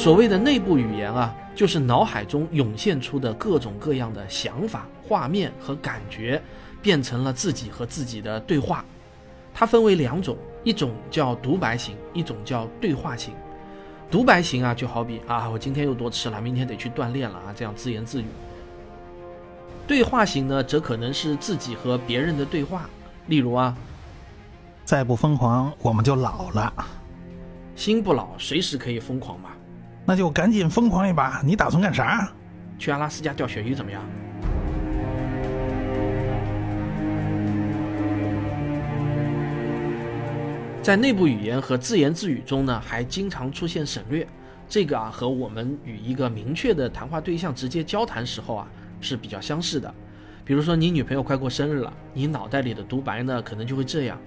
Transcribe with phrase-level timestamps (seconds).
[0.00, 6.40] 所谓的内部语言啊，就是脑海中涌现出的各种各样的想法、画面和感觉，
[6.80, 8.82] 变成了自己和自己的对话。
[9.52, 13.34] 它分为两种，一种叫独白型，一种叫对话型。
[14.10, 18.26] 独白型啊，就好比啊，我今天又多吃了，明天得去锻炼了啊，这样自言自语。
[19.86, 22.88] 对话型呢，则可能是自己和别人的对话，
[23.26, 23.76] 例如啊，
[24.82, 26.72] 再不疯狂我们就老了，
[27.76, 29.50] 心不老，随时可以疯狂嘛。
[30.04, 31.40] 那就赶紧疯狂一把！
[31.44, 32.32] 你打算干啥？
[32.78, 34.02] 去阿拉斯加钓鳕鱼怎么样？
[40.82, 44.26] 在内部语言和自言自语中呢，还经常出现省略，
[44.66, 48.66] 这个啊和我们与一个明确的谈话对象直接交谈时候啊
[49.00, 49.94] 是比较相似的。
[50.42, 54.18] 比如说你女朋友快过生日了，你脑袋里的独白呢可能就会这样：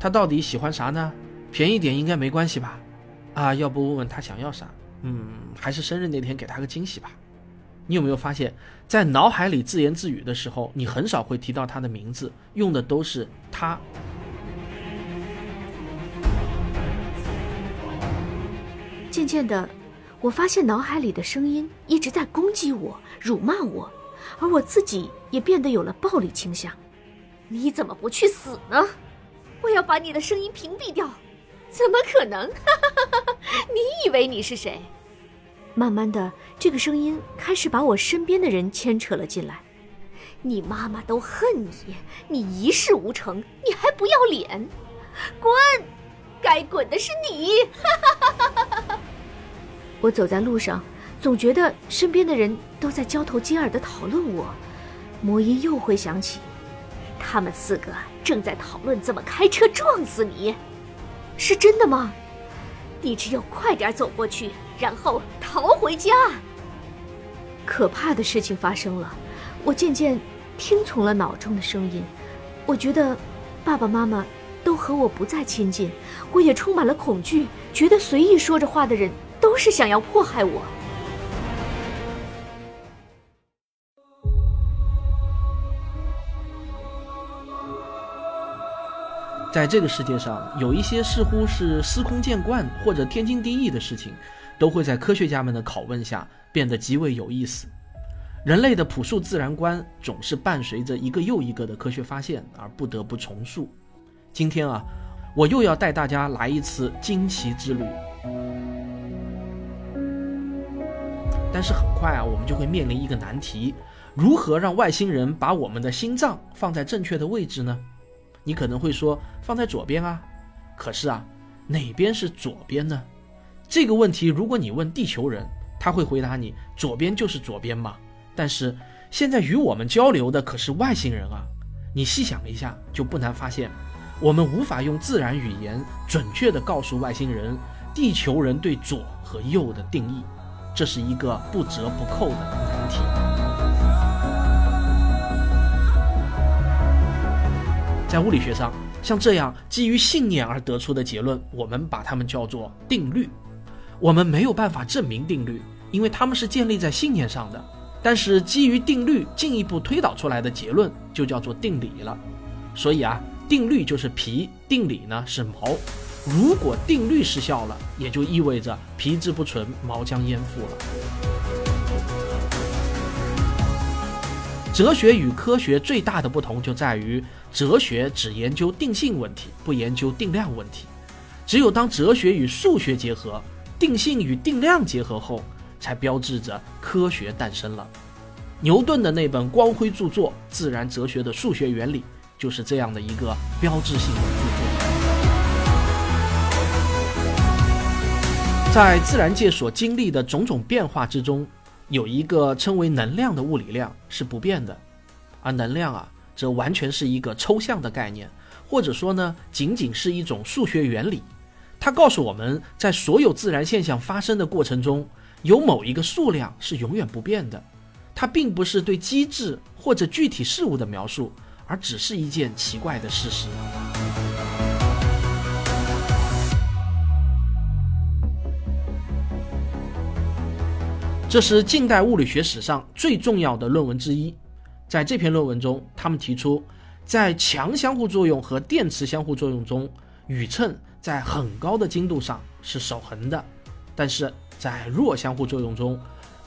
[0.00, 1.12] 她到底喜欢啥呢？
[1.52, 2.80] 便宜点应该没关系吧？
[3.34, 4.66] 啊，要不问问她想要啥？
[5.02, 7.10] 嗯，还是生日那天给他个惊喜吧。
[7.86, 8.54] 你有没有发现，
[8.86, 13.78] 在脑海里自言自语的时候，你很少会提到他的名字，用的都是他。
[19.10, 19.68] 渐渐的，
[20.20, 23.90] 我发现脑海里的声音一直在攻击我、辱骂我，
[24.38, 26.72] 而我自己也变得有了暴力倾向。
[27.48, 28.86] 你怎么不去死呢？
[29.62, 31.10] 我要把你的声音屏蔽掉！
[31.70, 32.48] 怎么可能？
[33.72, 34.80] 你以为你是谁？
[35.74, 39.60] 慢慢的，这个声音开始把我身边的人牵扯了进来。
[40.42, 41.94] 你妈妈都恨你，
[42.28, 44.68] 你一事无成，你还不要脸？
[45.38, 45.52] 滚！
[46.42, 47.50] 该滚的是你！
[50.00, 50.82] 我走在路上，
[51.20, 54.46] 总觉得身边的人都在交头接耳的讨论我，
[55.20, 56.40] 魔音又会响起，
[57.18, 57.92] 他们四个
[58.24, 60.54] 正在讨论怎么开车撞死你，
[61.40, 62.12] 是真的吗？
[63.00, 66.12] 你只有快点走过去，然后逃回家。
[67.64, 69.10] 可怕的事情发生了，
[69.64, 70.20] 我渐渐
[70.58, 72.04] 听从了脑中的声音，
[72.66, 73.16] 我觉得
[73.64, 74.24] 爸爸妈妈。
[74.62, 75.90] 都和我不再亲近，
[76.30, 80.60] 我也充满了恐惧，觉得随意说着话的人都是想要迫害我。
[89.52, 94.12] 在这个世界上，有一些似乎是司空见惯或者天经地义的事情，
[94.60, 97.66] 都会在科学家们的拷问下变得极为有意思。
[98.46, 103.68] 人类的朴素自然观总是伴随着一个又一个的科学发现而不得不重塑。
[104.32, 104.84] 今天啊，
[105.34, 107.84] 我又要带大家来一次惊奇之旅。
[111.52, 113.74] 但是很快啊，我们就会面临一个难题：
[114.14, 117.76] 如何让外星人把我们的心脏放在正确的位置呢？
[118.42, 120.22] 你可能会说放在左边啊，
[120.76, 121.24] 可是啊，
[121.66, 123.02] 哪边是左边呢？
[123.68, 125.46] 这个问题，如果你问地球人，
[125.78, 127.96] 他会回答你：左边就是左边嘛。
[128.34, 128.76] 但是
[129.10, 131.44] 现在与我们交流的可是外星人啊！
[131.94, 133.70] 你细想一下，就不难发现。
[134.20, 137.56] 我们无法用自然语言准确地告诉外星人
[137.94, 140.22] 地球人对左和右的定义，
[140.74, 143.39] 这是一个不折不扣的难题。
[148.10, 148.72] 在物理学上，
[149.04, 153.30] 像这样基于信念而得出的结论，我们把它们叫做定律。
[154.00, 155.62] 我们没有办法证明定律，
[155.92, 157.64] 因为它们是建立在信念上的。
[158.02, 162.18] 但是基于定律进一步推导出来的结论，就叫做定理了。
[162.74, 163.20] 所以啊。
[163.48, 165.76] 定律就是皮，定理呢是毛。
[166.24, 171.69] 如果定律失效了，也就意味着皮质不存，毛将焉附了。
[174.80, 180.86] 哲学与科学最大的不同就在于，哲学只研究定性问题，不研究定量问题。
[181.46, 183.42] 只有当哲学与数学结合，
[183.78, 185.44] 定性与定量结合后，
[185.78, 187.86] 才标志着科学诞生了。
[188.60, 191.98] 牛顿的那本光辉著作《自然哲学的数学原理》。
[192.38, 194.28] 就是这样的一个标志性的著
[198.64, 201.46] 作，在自然界所经历的种种变化之中，
[201.90, 204.74] 有一个称为能量的物理量是不变的，
[205.42, 208.30] 而能量啊，则完全是一个抽象的概念，
[208.66, 211.22] 或者说呢，仅仅是一种数学原理。
[211.78, 215.06] 它告诉我们在所有自然现象发生的过程中，
[215.42, 217.62] 有某一个数量是永远不变的。
[218.14, 221.30] 它并不是对机制或者具体事物的描述。
[221.70, 223.46] 而只是一件奇怪的事实。
[231.30, 234.34] 这是近代物理学史上最重要的论文之一。
[234.88, 236.60] 在这篇论文中，他们提出，
[237.04, 239.88] 在强相互作用和电磁相互作用中，
[240.26, 243.44] 宇称在很高的精度上是守恒的。
[243.94, 245.96] 但是，在弱相互作用中，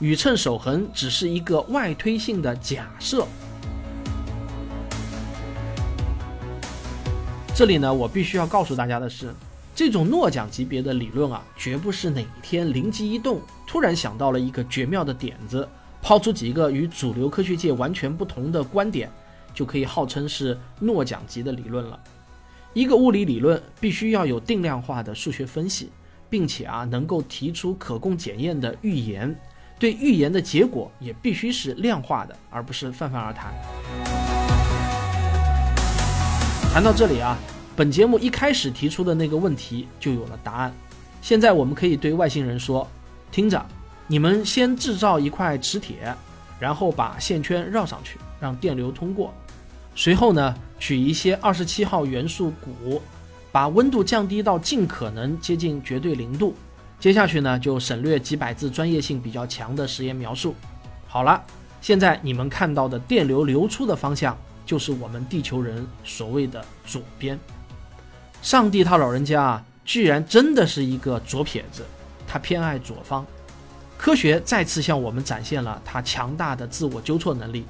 [0.00, 3.26] 宇称守恒只是一个外推性的假设。
[7.54, 9.34] 这里呢，我必须要告诉大家的是，
[9.74, 15.68] 这种诺奖级别的理论啊，绝不是哪一天灵机一动，突然想到了一个绝妙的点子，
[16.00, 19.10] 抛出几个与主流科学界完全不同的观点，
[19.52, 21.98] 就可以号称是诺奖级的理论了。
[22.72, 25.90] 一个物理理论必须要有定量化的数学分析，
[26.30, 29.34] 并且啊，能够提出可供检验的预言，
[29.76, 33.52] 对预言的结果也必须是量化的，而不是泛泛而谈。
[36.72, 37.36] 谈到这里啊，
[37.76, 40.72] 本节目一开始提出的那个问题就有了答案。
[41.20, 42.88] 现在我们可以对外星人说
[43.32, 43.66] ：“听着，
[44.06, 46.14] 你们先制造一块磁铁，
[46.60, 49.34] 然后把线圈绕上去，让电流通过。
[49.96, 53.00] 随后呢，取一些二十七号元素钴，
[53.50, 56.54] 把温度降低到尽可能接近绝对零度。
[57.00, 60.54] 接下去呢，就省略几百字专业性比较强的实验描述。
[61.08, 61.42] 好了，
[61.80, 64.36] 现在你们看到的电流流出的方向。”
[64.66, 67.38] 就是我们地球人所谓的左边，
[68.44, 71.82] 上帝他老人家啊，居然真的是一个左撇子，
[72.26, 73.24] 他偏爱左方。
[73.96, 77.64] 科学再次向我们展现了他强大的自我纠错能力。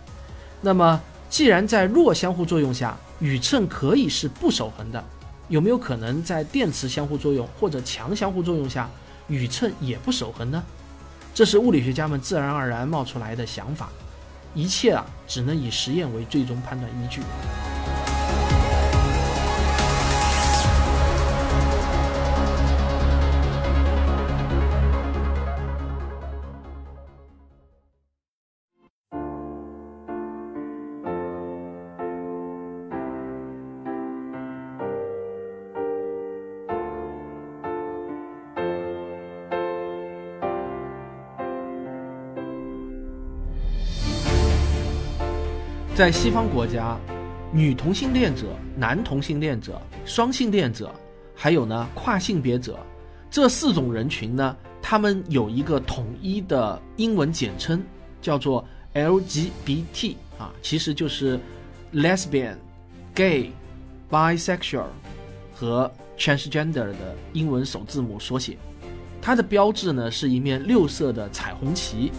[0.61, 1.01] 那么，
[1.31, 5.03] 既然在弱相互作用下，宇称可以是不守恒的，
[5.47, 8.91] 有没有可能在电磁相互作用或者强相互作用下，
[9.29, 10.61] 宇称也不守恒呢？
[11.33, 13.91] 这是物理学家们自然而然冒出来的想法。
[14.57, 17.21] 一切啊，只能以实验为最终判断依据。
[45.95, 46.99] 在西方国家，
[47.53, 48.47] 女同性恋者、
[48.77, 50.93] 男同性恋者、双性恋者，
[51.37, 52.77] 还有呢跨性别者，
[53.31, 57.81] 这四种人群呢，他们有一个统一的英文简称，
[58.21, 61.39] 叫做 LGBT 啊，其实就是
[61.93, 62.57] lesbian、
[63.15, 63.53] gay、
[64.11, 64.87] bisexual
[65.55, 65.89] 和
[66.19, 68.59] transgender 的英文首字母缩写。
[69.23, 72.11] 它的标志呢是一面六色的彩虹旗。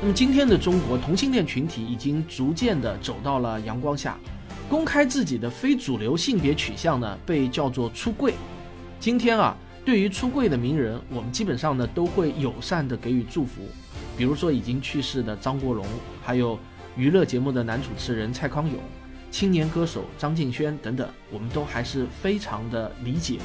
[0.00, 4.16] 那么今天的中国同性恋群体已经逐渐的走到了阳光下，
[4.68, 8.34] 公开自己的非主流性别取向呢，被叫做出柜。
[9.00, 13.62] 今天啊，对于出柜的名人，我们基本上呢都会友善的给予祝福，
[14.16, 15.84] 比如说已经去世的张国荣，
[16.22, 16.56] 还有
[16.96, 18.76] 娱乐节目的男主持人蔡康永，
[19.32, 23.44] 青年歌手张敬轩等等，我们都还是非常的理解的。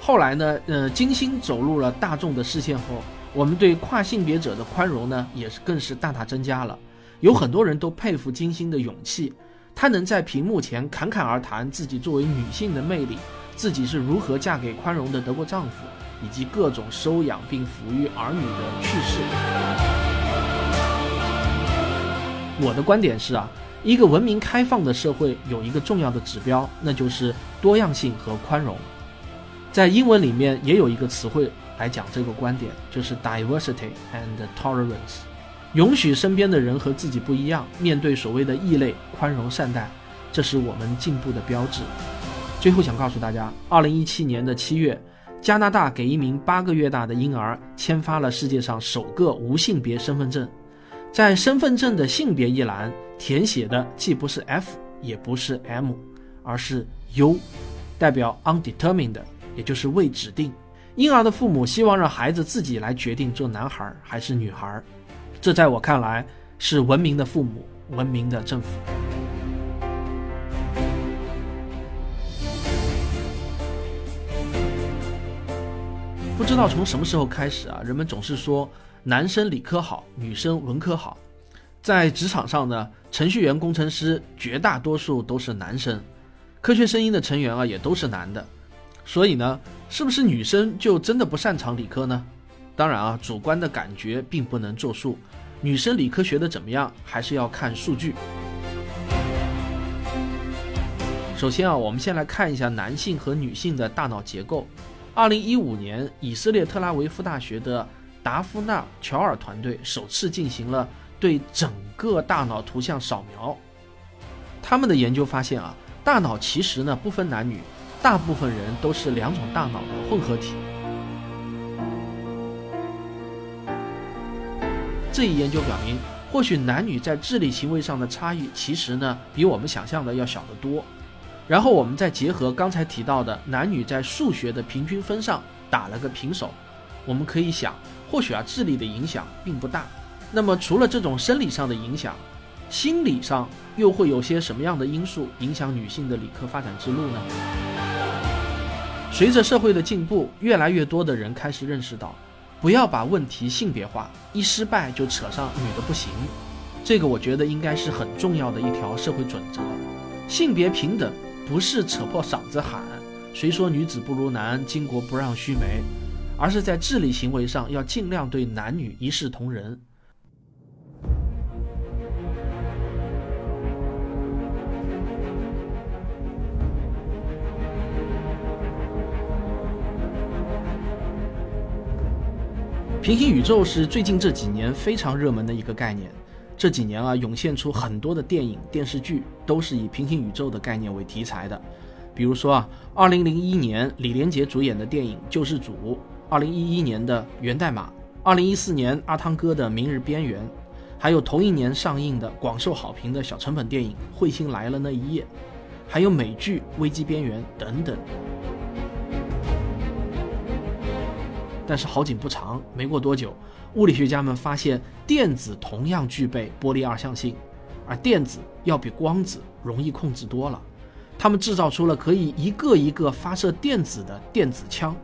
[0.00, 3.02] 后来呢，呃，金星走入了大众的视线后。
[3.38, 6.76] 我们对跨性别者的宽容呢，也是更是大大增加了。
[7.20, 9.32] 有很多人都佩服金星的勇气，
[9.76, 13.16] 她能在屏幕前侃侃而谈自己作为女性的魅力，
[13.54, 15.84] 自己是如何嫁给宽容的德国丈夫，
[16.20, 19.20] 以及各种收养并抚育儿女的趣事。
[22.60, 23.48] 我的观点是啊，
[23.84, 28.76] 一个文明开放的社会有一个重要的指标，那就是多样性和宽容。
[29.70, 31.48] 在英文里面也有一个词汇。
[31.78, 35.20] 来讲这个观点，就是 diversity and tolerance，
[35.74, 39.88] 允许身边的人和自己不一样，面对所谓的异类，宽容善待，
[40.32, 41.82] 这是我们进步的标志。
[42.60, 45.00] 最后想告诉大家，二零一七年的七月，
[45.40, 50.48] 加拿大给一名八个月大的婴儿签发了世界上首个无性别身份证，
[51.12, 55.92] 在身份证的性别一栏填写的既不是 F，也不是 M，
[56.42, 57.38] 而是 U，
[57.98, 59.20] 代表 undetermined，
[59.54, 60.52] 也就是未指定。
[60.98, 64.82] 婴儿的父母希望让孩子自己来决定做男孩还是女孩，
[65.40, 66.26] 这在我看来
[66.58, 68.68] 是文明的父母，文明的政府。
[76.36, 78.68] 不知道从什么时候开始啊，人们总是说
[79.04, 81.16] 男生理科好，女生文科好。
[81.80, 86.02] 在职场上呢，程序员、工程师绝大多数都是男生，
[86.60, 88.44] 科学声音的成员啊也都是男的。
[89.08, 92.22] 所以呢，是不是女生就真的不擅长理科呢？
[92.76, 95.16] 当然啊，主观的感觉并不能作数。
[95.62, 98.14] 女生理科学的怎么样，还是要看数据。
[101.38, 104.66] 首先啊，我们先来看一下男性和女性的大脑结构。
[105.14, 107.88] 二零一五年，以色列特拉维夫大学的
[108.22, 110.86] 达夫纳乔尔团队首次进行了
[111.18, 113.56] 对整个大脑图像扫描。
[114.62, 115.74] 他们的研究发现啊，
[116.04, 117.58] 大脑其实呢不分男女。
[118.02, 120.54] 大部分人都是两种大脑的混合体。
[125.12, 125.96] 这一研究表明，
[126.30, 130.84] 或许男女在智力行为上的差异，其实呢比我们想象的要小得多。
[131.48, 136.50] 然后我们再结合刚才提到的男女在数学的平均分上打了个平手，
[137.04, 137.74] 我们可以想，
[138.10, 139.86] 或许啊智力的影响并不大。
[140.30, 142.14] 那么除了这种生理上的影响，
[142.70, 147.67] 心理上又会有些什么样的因素影响女性的理科发展之路呢？
[149.18, 152.14] 随着社会的进步，越来越多的人开始认识到。
[152.60, 156.12] 不要把问题性别化，一失败就扯上女的不行，
[156.84, 159.60] 这个我觉得应该是很重要的一条社会准则。
[160.28, 161.12] 性别平等
[161.48, 162.80] 不是扯破嗓子喊
[163.34, 165.82] “谁说女子不如男，巾帼不让须眉”，
[166.38, 169.80] 而是在治理行为上要尽量对男女一视同仁。
[183.08, 186.10] 平行宇宙是最近这几年非常热门的一个概念。
[186.58, 191.58] 这几年啊，涌现出很多的电影、电视剧，都是以平行宇宙的概念为题材的。
[192.14, 195.72] 比如说啊，二零零一年李连杰主演的电影《救世主》，
[196.28, 197.86] 二零一一年的《源代码》，
[198.22, 200.42] 二零一四年阿汤哥的《明日边缘》，
[200.98, 205.22] 还有同一年上映的广受好评的小成本电影《彗星来了那一夜》，
[205.88, 207.96] 还有美剧《危机边缘》等等。
[211.68, 213.34] 但是好景不长，没过多久，
[213.74, 217.36] 物理学家们发现电子同样具备波粒二象性，
[217.86, 220.58] 而电子要比光子容易控制多了。
[221.18, 224.96] 他们制造出了可以一个一个发射电子的电子枪，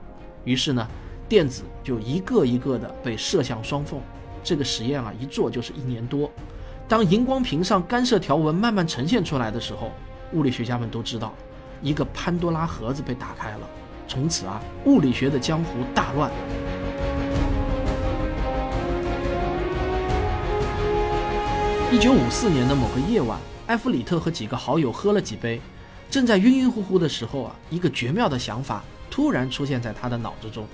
[0.44, 0.88] 于是呢，
[1.28, 4.00] 电子就一个一个的被射向双缝。
[4.42, 6.30] 这个实验啊，一做就是一年多。
[6.88, 9.90] 当荧光屏上干涉条纹慢慢呈现出来的时候，
[10.32, 11.34] 物理学家们都知道，
[11.82, 13.68] 一个潘多拉盒子被打开了。
[14.06, 16.30] 从此啊，物理学的江湖大乱。
[21.92, 25.60] 一九五四年的某个夜晚，埃弗里特和几个好友喝了几杯，
[26.10, 30.66] 正在晕晕乎乎的时候啊，一个绝妙的想法突然出现在他的脑子中。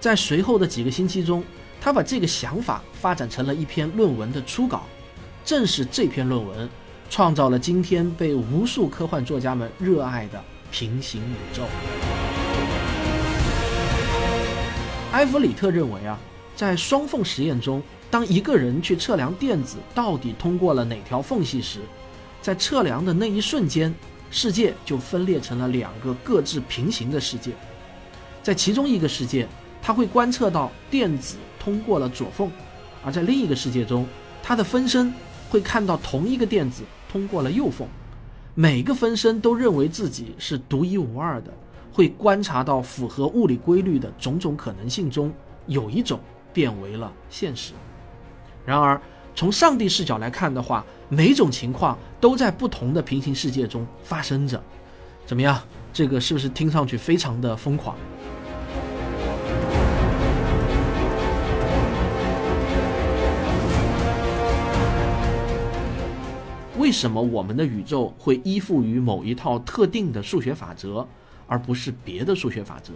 [0.00, 1.44] 在随后的几个星期中，
[1.80, 4.82] 他把这个想法发展成了一篇论文的初稿。
[5.44, 6.68] 正是这篇论文，
[7.10, 11.62] 创造了今天被无数科幻作家们热爱的平行宇宙。
[15.12, 16.18] 埃弗里特认为啊，
[16.54, 21.80] 在双缝实验中，当一个人去测量电子到底通过了哪条缝隙时，
[22.42, 23.94] 在测量的那一瞬间，
[24.30, 27.52] 世界就分裂成了两个各自平行的世界。
[28.42, 29.48] 在其中一个世界，
[29.80, 32.48] 他会观测到电子通过了左缝；
[33.02, 34.06] 而在另一个世界中，
[34.42, 35.12] 他的分身
[35.48, 37.88] 会看到同一个电子通过了右缝。
[38.54, 41.52] 每个分身都认为自己是独一无二的。
[41.96, 45.32] 会观察到符合物理规律的种种可能性中，
[45.66, 46.20] 有一种
[46.52, 47.72] 变为了现实。
[48.66, 49.00] 然而，
[49.34, 54.62] 从上帝视角来看的话，每种情况都在不同的平行世界中发生着。
[55.24, 55.58] 怎么样？
[55.90, 57.96] 这个是不是听上去非常的疯狂？
[66.76, 71.08] 为什么我们的宇宙会依附于某一套特定的数学法则？
[71.46, 72.92] 而不是别的数学法则，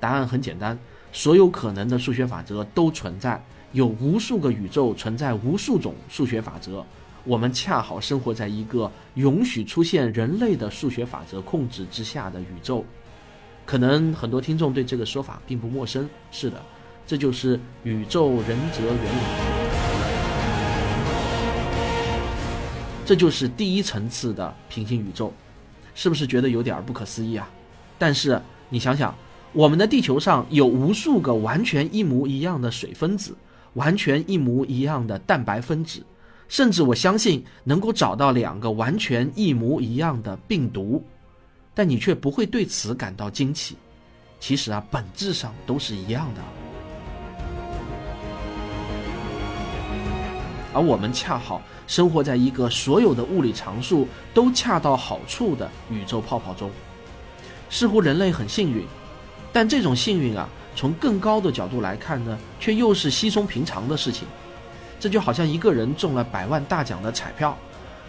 [0.00, 0.78] 答案很简单，
[1.12, 6.84] 所有可能的数学法则都存在，有无数个宇宙存在无数种数学法则，
[7.24, 12.84] 我们恰好生活在一个允许出现人类的数学法则控制之下的宇宙。
[13.64, 16.60] 可能很多听众对这个说法并不陌生，是的，
[17.06, 19.24] 这就是宇宙人则原理，
[23.06, 25.32] 这就是第一层次的平行宇宙，
[25.94, 27.48] 是不是觉得有点不可思议啊？
[27.98, 29.14] 但是你想想，
[29.52, 33.36] 我们的地球上有无数个完全一模一样的水分子，
[33.74, 36.04] 完全一模一样的蛋白分子，
[36.48, 41.02] 甚至我相信能够找到两个完全一模一样的病毒，
[41.72, 43.76] 但你却不会对此感到惊奇。
[44.40, 46.40] 其实啊，本质上都是一样的。
[50.74, 56.68] 而我们恰好生活在一个所有的物理常数都恰到好处的宇宙泡泡中。
[57.70, 58.84] 似乎人类很幸运，
[59.52, 64.26] 但这种幸运啊，从更高的角度来看呢，却又是稀松平常的事情。
[65.00, 67.56] 这就好像一个人中了百万大奖的彩票，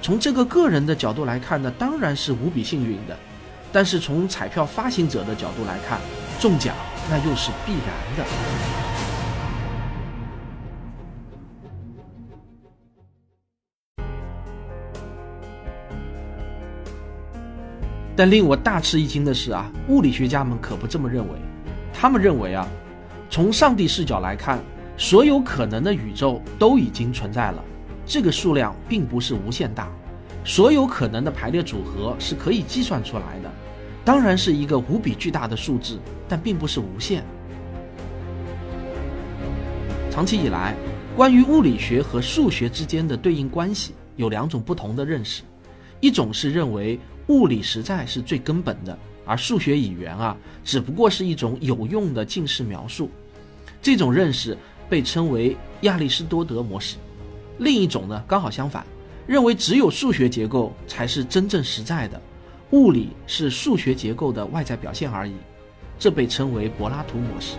[0.01, 3.15] 从这个个人的角度来看呢，当然是无比幸运的；
[3.71, 5.99] 但是从彩票发行者的角度来看，
[6.39, 6.75] 中奖
[7.09, 8.84] 那又是必然的。
[18.15, 21.33] 但令我大吃一惊的是啊，物理学家们可不这么认为。
[21.93, 22.67] 他们认为啊，
[23.29, 24.59] 从上帝视角来看，
[24.97, 27.63] 所有可能的宇宙都已经存在了，
[28.05, 29.89] 这个数量并不是无限大，
[30.43, 33.51] 所有可能的排列组合是可以计算出来的，
[34.05, 37.23] 当然是一个无比巨大的数字，但并不是无限。
[40.09, 40.73] 长期以来，
[41.17, 45.43] 关于物理学和数学之间的对应关系有两种不同的认识，
[45.99, 53.09] 一种是认为物理实在是最根本的，而数学语言啊只不过是一种有用的近似描述，
[53.81, 54.57] 这种认识
[54.89, 56.97] 被称为亚里士多德模式；
[57.57, 58.85] 另一种呢刚好相反，
[59.25, 62.21] 认为只有数学结构才是真正实在的，
[62.71, 65.33] 物理是数学结构的外在表现而已，
[65.97, 67.57] 这被称为柏拉图模式。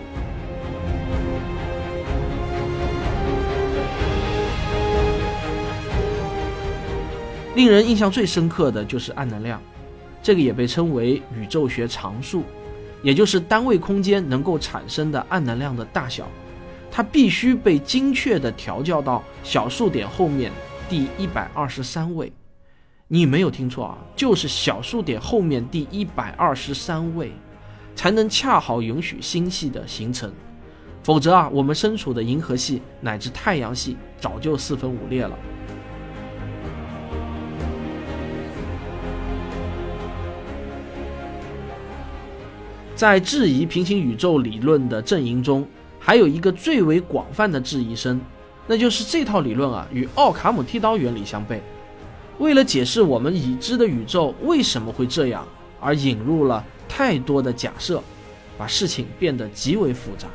[7.57, 9.59] 令人印象最深刻的就是暗能量，
[10.21, 12.43] 这个也被称为宇宙学常数，
[13.01, 16.27] 也就是单位空间能够产生的暗能量的大小，
[16.91, 20.51] 它必须被精确地调教到小数点后面
[20.87, 22.31] 第一百二十三位。
[23.07, 27.31] 你没有听错啊，就是小数点后面第一百二十三位，
[27.95, 30.31] 才能恰好允许星系的形成，
[31.01, 35.35] 否则啊，我们身处的银河系乃至太阳系早就四分五裂了。
[42.97, 45.63] 在质疑平行宇宙理论的阵营中，
[45.99, 48.19] 还有一个最为广泛的质疑声，
[48.65, 51.59] 那就是这套理论啊与奥卡姆剃刀原理相悖。
[52.39, 55.47] 为了解释我们已知的宇宙为什么会这样，
[55.79, 58.01] 而引入了太多的假设，
[58.57, 60.27] 把事情变得极为复杂。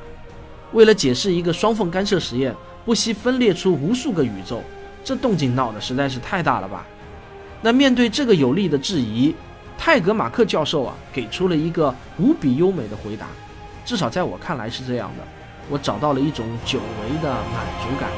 [0.73, 2.55] 为了解释一个双缝干涉实验，
[2.85, 4.63] 不惜分裂出无数个宇宙，
[5.03, 6.87] 这动静闹得实在是太大了吧？
[7.61, 9.35] 那面对这个有力的质疑。
[9.77, 13.27] 泰格马克教授啊，给出了一个无比优美的回答，
[13.85, 15.25] 至少在我看来是这样的。
[15.69, 18.11] 我找到了一种久违的满足感。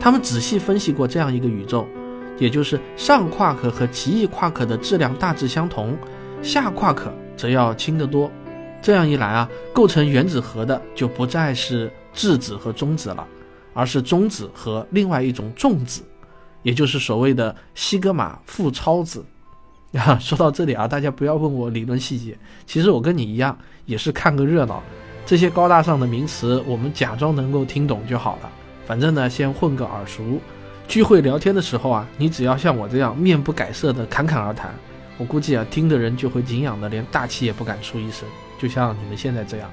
[0.00, 1.86] 他们仔细分析过这样一个宇宙。
[2.42, 5.96] 也就是上夸克和奇异夸克的质量大致相同，
[6.42, 8.28] 下夸克则要轻得多。
[8.82, 13.24] 这样一来啊，构成原子核的就不再是质子和中子了，
[13.72, 16.02] 而是中子和另外一种重子，
[16.64, 19.24] 也就是所谓的西格玛负超子。
[19.94, 24.82] 啊，说到这里啊，大家不要问我理论细节，其实我跟你一样，也是看个热闹。
[25.24, 28.50] 这些高大上的名词，我们假装能够听懂就好了。
[28.84, 30.40] 反正呢，先混个耳熟。
[30.88, 34.70] 聚会聊天的时候啊，你只要像我这样面不改色的侃侃而谈，
[35.16, 38.28] 我估计啊，听的人就会敬仰的连大气也不敢出一声，
[38.60, 39.70] 就像你们现在这样。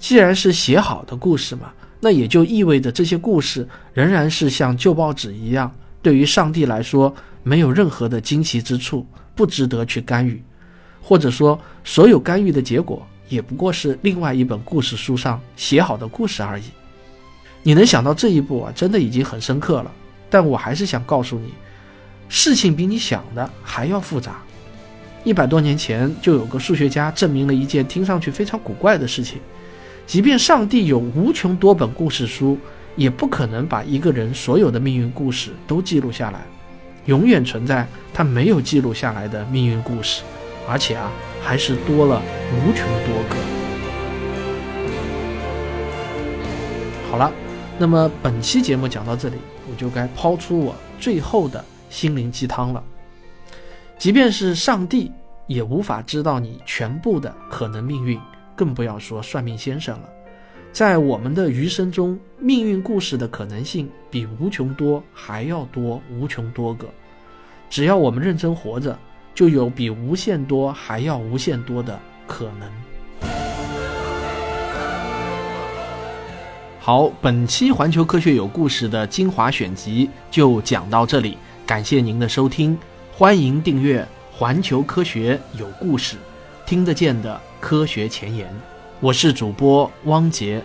[0.00, 7.14] 既然是写好的故事嘛，那也就意味着这些故事仍然是像旧报纸一样，对于上帝来说。
[7.44, 10.42] 没有任何的惊奇之处，不值得去干预，
[11.00, 16.64] 或者说，所有干预的结果也不过是另外一本故事书上写好的故事而已。
[17.62, 19.92] 你能想到这一步啊，真的已经很深刻了。
[20.30, 21.54] 但我还是想告诉你，
[22.28, 24.42] 事情比你想的还要复杂。
[25.22, 29.38] 一百多年前，就有个数学家证明了一件听上去非常古怪的事情：
[30.06, 32.58] 即便上帝有无穷多本故事书，
[32.96, 36.40] 也不可能把一个人所有的命运故事都记录下来。
[37.06, 40.22] 永远存在他没有记录下来的命运故事，
[40.66, 41.10] 而且啊，
[41.42, 43.36] 还是多了无穷多个。
[47.10, 47.30] 好了，
[47.78, 49.36] 那么本期节目讲到这里，
[49.70, 52.82] 我就该抛出我最后的心灵鸡汤了。
[53.98, 55.12] 即便是上帝
[55.46, 58.18] 也无法知道你全部的可能命运，
[58.56, 60.08] 更不要说算命先生了。
[60.74, 66.88] 在我们的余生中，命运故事的可能性比无穷多还要多无穷多个。
[67.70, 68.98] 只要我们认真活着，
[69.36, 72.68] 就有比无限多还要无限多的可能。
[76.80, 82.76] 好，本期《环球科学有故事》的精华选集就讲到这里，感谢您的收听，
[83.12, 84.02] 欢迎订阅
[84.36, 86.16] 《环球科学有故事》，
[86.68, 88.52] 听得见的科学前沿。
[89.04, 90.62] 我是主播汪杰。